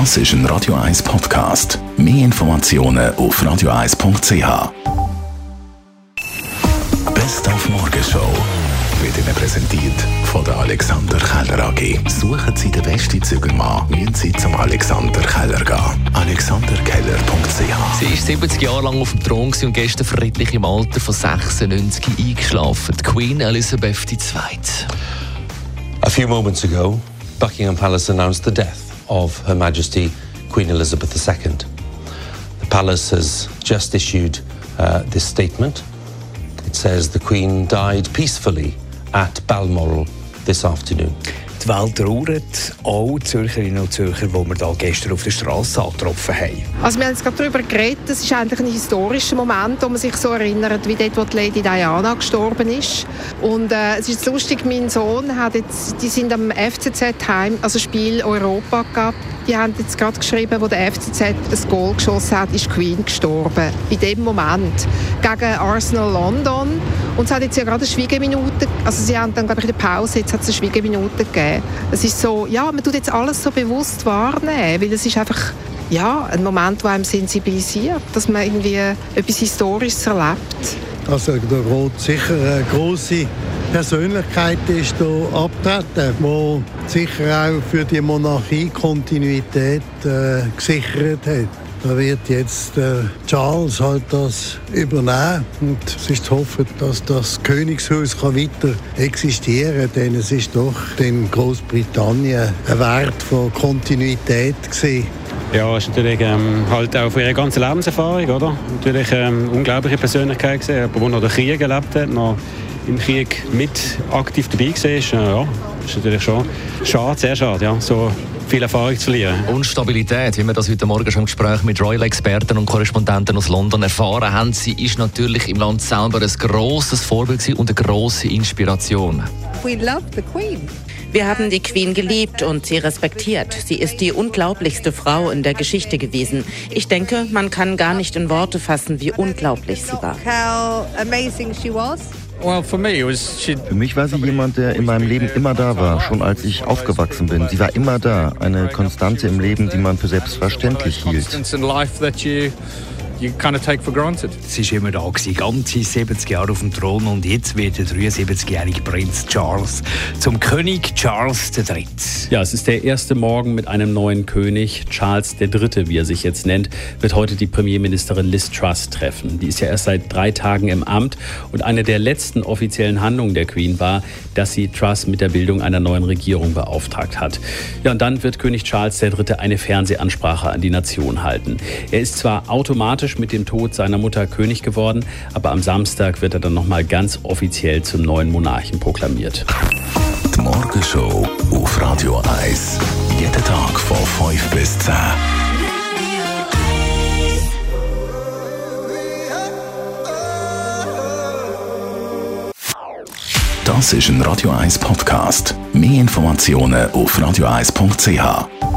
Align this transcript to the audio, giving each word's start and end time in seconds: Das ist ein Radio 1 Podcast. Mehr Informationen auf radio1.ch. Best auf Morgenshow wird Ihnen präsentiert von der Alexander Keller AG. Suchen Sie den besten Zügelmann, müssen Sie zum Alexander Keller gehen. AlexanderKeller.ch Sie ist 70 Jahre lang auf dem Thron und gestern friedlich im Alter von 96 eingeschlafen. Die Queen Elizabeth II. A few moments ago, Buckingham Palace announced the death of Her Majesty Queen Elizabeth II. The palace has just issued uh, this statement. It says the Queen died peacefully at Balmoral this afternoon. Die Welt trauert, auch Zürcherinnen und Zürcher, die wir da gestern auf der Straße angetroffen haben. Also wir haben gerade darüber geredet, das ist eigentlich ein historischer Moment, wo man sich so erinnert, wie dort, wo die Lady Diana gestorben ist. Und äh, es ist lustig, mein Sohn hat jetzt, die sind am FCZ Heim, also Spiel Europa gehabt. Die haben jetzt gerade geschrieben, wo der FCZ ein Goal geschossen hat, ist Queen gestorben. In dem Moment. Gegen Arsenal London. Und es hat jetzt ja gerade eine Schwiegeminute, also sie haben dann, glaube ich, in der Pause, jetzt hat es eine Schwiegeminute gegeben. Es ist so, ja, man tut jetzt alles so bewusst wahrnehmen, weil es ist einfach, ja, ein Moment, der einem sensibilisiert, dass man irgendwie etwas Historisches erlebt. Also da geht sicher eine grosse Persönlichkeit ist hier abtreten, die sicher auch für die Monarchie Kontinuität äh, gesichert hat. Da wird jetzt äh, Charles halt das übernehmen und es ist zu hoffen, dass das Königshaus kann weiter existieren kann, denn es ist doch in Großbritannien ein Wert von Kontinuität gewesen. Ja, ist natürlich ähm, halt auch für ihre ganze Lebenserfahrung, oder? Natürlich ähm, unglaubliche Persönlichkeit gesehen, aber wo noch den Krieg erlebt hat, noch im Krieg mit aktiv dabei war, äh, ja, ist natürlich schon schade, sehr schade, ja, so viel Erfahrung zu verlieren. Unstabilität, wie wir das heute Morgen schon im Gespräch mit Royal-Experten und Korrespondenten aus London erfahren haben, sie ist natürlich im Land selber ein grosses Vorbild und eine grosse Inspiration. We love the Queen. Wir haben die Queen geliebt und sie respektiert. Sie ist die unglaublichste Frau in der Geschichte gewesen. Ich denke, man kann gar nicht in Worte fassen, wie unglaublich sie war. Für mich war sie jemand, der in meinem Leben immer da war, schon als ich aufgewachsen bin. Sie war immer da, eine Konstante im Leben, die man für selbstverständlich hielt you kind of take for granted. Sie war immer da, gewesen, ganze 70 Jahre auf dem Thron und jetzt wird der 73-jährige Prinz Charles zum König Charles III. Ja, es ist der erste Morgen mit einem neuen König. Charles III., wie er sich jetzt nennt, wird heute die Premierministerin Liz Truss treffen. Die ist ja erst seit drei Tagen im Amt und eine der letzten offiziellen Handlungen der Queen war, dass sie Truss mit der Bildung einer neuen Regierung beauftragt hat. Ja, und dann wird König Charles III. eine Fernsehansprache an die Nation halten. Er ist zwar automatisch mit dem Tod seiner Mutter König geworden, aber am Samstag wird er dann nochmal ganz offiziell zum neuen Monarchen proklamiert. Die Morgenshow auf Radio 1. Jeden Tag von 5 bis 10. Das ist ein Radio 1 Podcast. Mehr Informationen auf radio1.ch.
Das 0.00 0.16
ist 0.16 0.32
ein 0.32 0.44
Radio 0.46 0.74
1 0.74 1.04
Podcast. 1.04 1.78
Mehr 1.96 2.24
Informationen 2.24 3.14
auf 3.14 3.40
radio1.ch. 3.40 4.72
Best 7.14 7.48
auf 7.48 7.68
Morgenshow 7.68 8.26
wird 9.00 9.16
Ihnen 9.16 9.34
präsentiert 9.36 9.94
von 10.24 10.44
der 10.44 10.56
Alexander 10.56 11.16
Keller 11.18 11.68
AG. 11.68 12.00
Suchen 12.08 12.56
Sie 12.56 12.72
den 12.72 12.82
besten 12.82 13.22
Zügelmann, 13.22 13.88
müssen 13.88 14.14
Sie 14.14 14.32
zum 14.32 14.56
Alexander 14.56 15.20
Keller 15.20 15.64
gehen. 15.64 16.10
AlexanderKeller.ch 16.12 18.00
Sie 18.00 18.14
ist 18.14 18.26
70 18.26 18.62
Jahre 18.62 18.82
lang 18.82 19.00
auf 19.00 19.12
dem 19.12 19.22
Thron 19.22 19.52
und 19.62 19.72
gestern 19.74 20.06
friedlich 20.06 20.54
im 20.54 20.64
Alter 20.64 20.98
von 20.98 21.14
96 21.14 22.04
eingeschlafen. 22.18 22.96
Die 22.98 23.02
Queen 23.04 23.40
Elizabeth 23.40 24.10
II. 24.10 24.18
A 26.00 26.10
few 26.10 26.26
moments 26.26 26.64
ago, 26.64 27.00
Buckingham 27.38 27.76
Palace 27.76 28.10
announced 28.10 28.44
the 28.44 28.50
death 28.50 28.83
of 29.08 29.38
Her 29.46 29.54
Majesty 29.54 30.10
Queen 30.50 30.70
Elizabeth 30.70 31.10
II. 31.16 31.52
The 32.60 32.66
palace 32.70 33.10
has 33.10 33.48
just 33.62 33.94
issued 33.94 34.40
uh, 34.78 35.02
this 35.04 35.24
statement. 35.24 35.82
It 36.66 36.74
says 36.74 37.10
the 37.10 37.20
Queen 37.20 37.66
died 37.66 38.12
peacefully 38.14 38.74
at 39.12 39.40
Balmoral 39.46 40.06
this 40.44 40.64
afternoon. 40.64 41.14
Die 41.64 41.70
Welt 41.70 41.96
trauert, 41.96 42.76
auch 42.82 43.18
Zürcherinnen 43.20 43.78
und 43.78 43.90
Zürcher, 43.90 44.26
die 44.26 44.34
wir 44.34 44.54
da 44.54 44.74
gestern 44.76 45.12
auf 45.12 45.22
der 45.22 45.30
Straße 45.30 45.80
angetroffen 45.80 46.34
haben. 46.34 46.62
Also 46.82 46.98
wir 46.98 47.06
haben 47.06 47.14
gerade 47.14 47.36
darüber 47.38 47.62
geredet, 47.62 48.00
das 48.06 48.22
ist 48.22 48.30
eigentlich 48.34 48.60
ein 48.60 48.66
historischer 48.66 49.34
Moment, 49.34 49.80
wo 49.80 49.88
man 49.88 49.96
sich 49.96 50.14
so 50.14 50.32
erinnert, 50.32 50.86
wie 50.86 50.94
dort, 50.94 51.16
wo 51.16 51.24
die 51.24 51.36
Lady 51.36 51.62
Diana 51.62 52.12
gestorben 52.12 52.68
ist. 52.68 53.06
Und 53.40 53.72
äh, 53.72 53.96
es 53.98 54.10
ist 54.10 54.26
lustig, 54.26 54.66
mein 54.66 54.90
Sohn 54.90 55.34
hat 55.38 55.54
jetzt, 55.54 56.02
die 56.02 56.08
sind 56.08 56.34
am 56.34 56.50
FCZ 56.50 57.26
Heim, 57.26 57.56
also 57.62 57.78
Spiel 57.78 58.22
Europa 58.22 58.84
gehabt. 58.92 59.16
Die 59.46 59.56
haben 59.56 59.74
jetzt 59.78 59.96
gerade 59.96 60.18
geschrieben, 60.18 60.60
wo 60.60 60.68
der 60.68 60.92
FCZ 60.92 61.22
ein 61.22 61.68
Goal 61.70 61.94
geschossen 61.94 62.40
hat, 62.40 62.52
ist 62.52 62.68
Queen 62.68 63.02
gestorben. 63.02 63.70
In 63.88 64.00
dem 64.00 64.22
Moment. 64.22 64.86
Gegen 65.22 65.54
Arsenal 65.54 66.12
London. 66.12 66.80
Und 67.16 67.26
es 67.26 67.30
hat 67.30 67.42
jetzt 67.42 67.56
ja 67.56 67.64
gerade 67.64 67.84
eine 67.84 67.86
Schwiegeminute, 67.86 68.66
also 68.84 69.04
sie 69.04 69.16
haben 69.16 69.32
dann, 69.34 69.46
glaube 69.46 69.60
ich, 69.60 69.68
in 69.68 69.76
der 69.76 69.86
Pause, 69.86 70.18
jetzt 70.18 70.32
hat 70.32 70.40
es 70.40 70.48
eine 70.48 70.54
Schwiegeminute 70.54 71.24
gegeben. 71.24 71.62
Es 71.92 72.02
ist 72.04 72.20
so, 72.20 72.46
ja, 72.46 72.64
man 72.72 72.82
tut 72.82 72.94
jetzt 72.94 73.12
alles 73.12 73.42
so 73.42 73.50
bewusst 73.50 74.04
wahrnehmen, 74.04 74.80
weil 74.80 74.92
es 74.92 75.06
ist 75.06 75.16
einfach, 75.16 75.52
ja, 75.90 76.28
ein 76.30 76.42
Moment, 76.42 76.82
der 76.82 76.90
einem 76.90 77.04
sensibilisiert, 77.04 78.02
dass 78.12 78.28
man 78.28 78.42
irgendwie 78.42 78.78
etwas 79.14 79.36
Historisches 79.36 80.06
erlebt. 80.06 80.76
Also 81.08 81.32
da 81.32 81.38
geht 81.38 82.00
sicher 82.00 82.34
eine 82.34 82.64
grosse 82.72 83.26
Persönlichkeit 83.72 84.58
ist 84.68 84.96
hier 84.98 85.28
abtreten, 85.34 86.14
die 86.20 86.90
sicher 86.90 87.48
auch 87.48 87.62
für 87.70 87.84
die 87.84 88.00
Monarchie 88.00 88.70
Kontinuität 88.70 89.82
äh, 90.04 90.42
gesichert 90.56 91.26
hat. 91.26 91.63
Da 91.84 91.94
wird 91.98 92.30
jetzt 92.30 92.78
äh, 92.78 93.02
Charles 93.26 93.78
halt 93.78 94.04
das 94.08 94.56
übernehmen 94.72 95.44
und 95.60 95.76
es 95.84 96.08
ist 96.08 96.24
zu 96.24 96.38
hoffen, 96.38 96.64
dass 96.78 97.04
das 97.04 97.38
Königshaus 97.42 98.18
kann 98.18 98.34
weiter 98.34 98.74
existieren 98.96 99.80
kann, 99.80 99.90
denn 99.94 100.14
es 100.14 100.32
ist 100.32 100.56
doch 100.56 100.74
in 100.98 101.30
Großbritannien 101.30 102.48
ein 102.68 102.78
Wert 102.78 103.22
von 103.22 103.52
Kontinuität 103.52 104.54
gewesen. 104.62 105.06
Ja, 105.52 105.76
ist 105.76 105.88
natürlich 105.88 106.20
ähm, 106.22 106.64
halt 106.70 106.96
auch 106.96 107.10
für 107.10 107.20
ihre 107.20 107.34
ganze 107.34 107.60
Lebenserfahrung, 107.60 108.30
oder? 108.30 108.56
Natürlich 108.78 109.08
ähm, 109.12 109.50
unglaubliche 109.50 109.98
Persönlichkeit 109.98 110.60
gesehen, 110.60 110.84
aber 110.84 110.98
wo 111.02 111.10
noch 111.10 111.20
den 111.20 111.28
Krieg 111.28 111.60
erlebt 111.60 111.94
hat, 111.94 112.08
noch 112.08 112.38
im 112.86 112.98
Krieg 112.98 113.42
mit 113.52 113.98
aktiv 114.10 114.48
dabei 114.48 114.68
war, 114.68 114.90
äh, 114.90 114.98
ja, 114.98 115.48
ist 115.84 115.96
natürlich 115.96 116.22
schon 116.22 116.46
schade, 116.82 117.20
sehr 117.20 117.36
schade, 117.36 117.62
ja, 117.66 117.78
so 117.78 118.10
viel 118.48 118.62
Erfahrung 118.62 118.96
zu 118.96 119.04
verlieren. 119.04 119.44
Unstabilität, 119.48 120.36
wie 120.36 120.44
wir 120.44 120.52
das 120.52 120.68
heute 120.68 120.86
Morgen 120.86 121.10
schon 121.10 121.22
im 121.22 121.26
Gespräch 121.26 121.62
mit 121.62 121.80
Royal-Experten 121.80 122.58
und 122.58 122.66
Korrespondenten 122.66 123.36
aus 123.36 123.48
London 123.48 123.82
erfahren 123.82 124.32
haben, 124.32 124.52
sie 124.52 124.72
ist 124.72 124.98
natürlich 124.98 125.48
im 125.48 125.56
Land 125.56 125.82
selber 125.82 126.20
ein 126.20 126.28
grosses 126.38 127.02
Vorbild 127.02 127.46
und 127.56 127.68
eine 127.68 127.74
grosse 127.74 128.28
Inspiration. 128.28 129.22
We 129.62 129.74
love 129.76 130.02
the 130.14 130.22
Queen. 130.22 130.60
Wir 131.12 131.28
haben 131.28 131.48
die 131.48 131.60
Queen 131.60 131.94
geliebt 131.94 132.42
und 132.42 132.66
sie 132.66 132.78
respektiert. 132.78 133.52
Sie 133.52 133.76
ist 133.76 134.00
die 134.00 134.10
unglaublichste 134.10 134.90
Frau 134.90 135.30
in 135.30 135.44
der 135.44 135.54
Geschichte 135.54 135.96
gewesen. 135.96 136.44
Ich 136.70 136.88
denke, 136.88 137.26
man 137.30 137.50
kann 137.50 137.76
gar 137.76 137.94
nicht 137.94 138.16
in 138.16 138.28
Worte 138.30 138.58
fassen, 138.58 139.00
wie 139.00 139.12
unglaublich 139.12 139.82
sie 139.82 139.92
war. 139.92 140.16
Für 143.66 143.74
mich 143.74 143.96
war 143.96 144.06
sie 144.08 144.16
jemand, 144.16 144.56
der 144.56 144.76
in 144.76 144.84
meinem 144.84 145.08
Leben 145.08 145.28
immer 145.34 145.54
da 145.54 145.76
war, 145.76 146.00
schon 146.00 146.22
als 146.22 146.44
ich 146.44 146.64
aufgewachsen 146.64 147.26
bin. 147.26 147.48
Sie 147.48 147.58
war 147.58 147.74
immer 147.74 147.98
da, 147.98 148.32
eine 148.38 148.68
Konstante 148.68 149.28
im 149.28 149.40
Leben, 149.40 149.70
die 149.70 149.78
man 149.78 149.96
für 149.98 150.08
selbstverständlich 150.08 151.04
hielt 151.04 151.26
you 153.20 153.32
kind 153.32 153.56
of 153.56 153.62
take 153.62 153.82
for 153.82 153.92
granted. 153.92 154.30
Sie 154.46 154.62
war 154.70 154.78
immer 154.78 154.90
da, 154.90 155.08
gewesen, 155.08 155.34
ganze 155.34 155.82
70 155.82 156.28
Jahre 156.28 156.52
auf 156.52 156.60
dem 156.60 156.72
Thron 156.72 157.06
und 157.06 157.24
jetzt 157.24 157.56
wird 157.56 157.78
der 157.78 157.86
73-jährige 157.86 158.80
Prinz 158.80 159.26
Charles 159.26 159.82
zum 160.18 160.40
König 160.40 160.94
Charles 160.94 161.52
III. 161.56 161.86
Ja, 162.30 162.42
es 162.42 162.54
ist 162.54 162.66
der 162.66 162.84
erste 162.84 163.14
Morgen 163.14 163.54
mit 163.54 163.68
einem 163.68 163.92
neuen 163.92 164.26
König. 164.26 164.84
Charles 164.90 165.36
III., 165.40 165.88
wie 165.88 165.98
er 165.98 166.04
sich 166.04 166.22
jetzt 166.22 166.46
nennt, 166.46 166.70
wird 167.00 167.14
heute 167.14 167.36
die 167.36 167.46
Premierministerin 167.46 168.26
Liz 168.26 168.50
Truss 168.50 168.90
treffen. 168.90 169.38
Die 169.38 169.48
ist 169.48 169.60
ja 169.60 169.68
erst 169.68 169.84
seit 169.84 170.12
drei 170.12 170.30
Tagen 170.30 170.68
im 170.68 170.82
Amt 170.82 171.16
und 171.52 171.62
eine 171.62 171.82
der 171.82 171.98
letzten 171.98 172.42
offiziellen 172.42 173.00
Handlungen 173.00 173.34
der 173.34 173.46
Queen 173.46 173.78
war, 173.80 174.02
dass 174.34 174.52
sie 174.52 174.68
Truss 174.68 175.06
mit 175.06 175.20
der 175.20 175.28
Bildung 175.28 175.62
einer 175.62 175.80
neuen 175.80 176.04
Regierung 176.04 176.54
beauftragt 176.54 177.20
hat. 177.20 177.40
Ja, 177.84 177.92
und 177.92 178.02
dann 178.02 178.22
wird 178.22 178.38
König 178.38 178.64
Charles 178.64 179.02
III. 179.02 179.34
eine 179.38 179.58
Fernsehansprache 179.58 180.50
an 180.50 180.60
die 180.60 180.70
Nation 180.70 181.22
halten. 181.22 181.58
Er 181.90 182.00
ist 182.00 182.18
zwar 182.18 182.50
automatisch 182.50 183.03
mit 183.18 183.32
dem 183.32 183.44
Tod 183.44 183.74
seiner 183.74 183.98
Mutter 183.98 184.26
König 184.26 184.62
geworden, 184.62 185.04
aber 185.34 185.50
am 185.50 185.62
Samstag 185.62 186.22
wird 186.22 186.34
er 186.34 186.40
dann 186.40 186.54
nochmal 186.54 186.84
ganz 186.84 187.20
offiziell 187.22 187.82
zum 187.82 188.02
neuen 188.02 188.32
Monarchen 188.32 188.80
proklamiert. 188.80 189.44
Die 190.34 190.40
Morgenshow 190.40 191.28
auf 191.50 191.80
Radio 191.80 192.22
1. 192.42 192.78
Jeden 193.20 193.44
Tag 193.44 193.78
von 193.78 194.30
5 194.30 194.50
bis 194.50 194.78
10. 194.80 194.94
Das 203.64 203.92
ist 203.92 204.08
ein 204.08 204.20
Radio 204.22 204.50
1 204.50 204.78
Podcast. 204.78 205.54
Mehr 205.72 206.00
Informationen 206.00 206.90
auf 206.92 207.18
radio1.ch. 207.18 208.73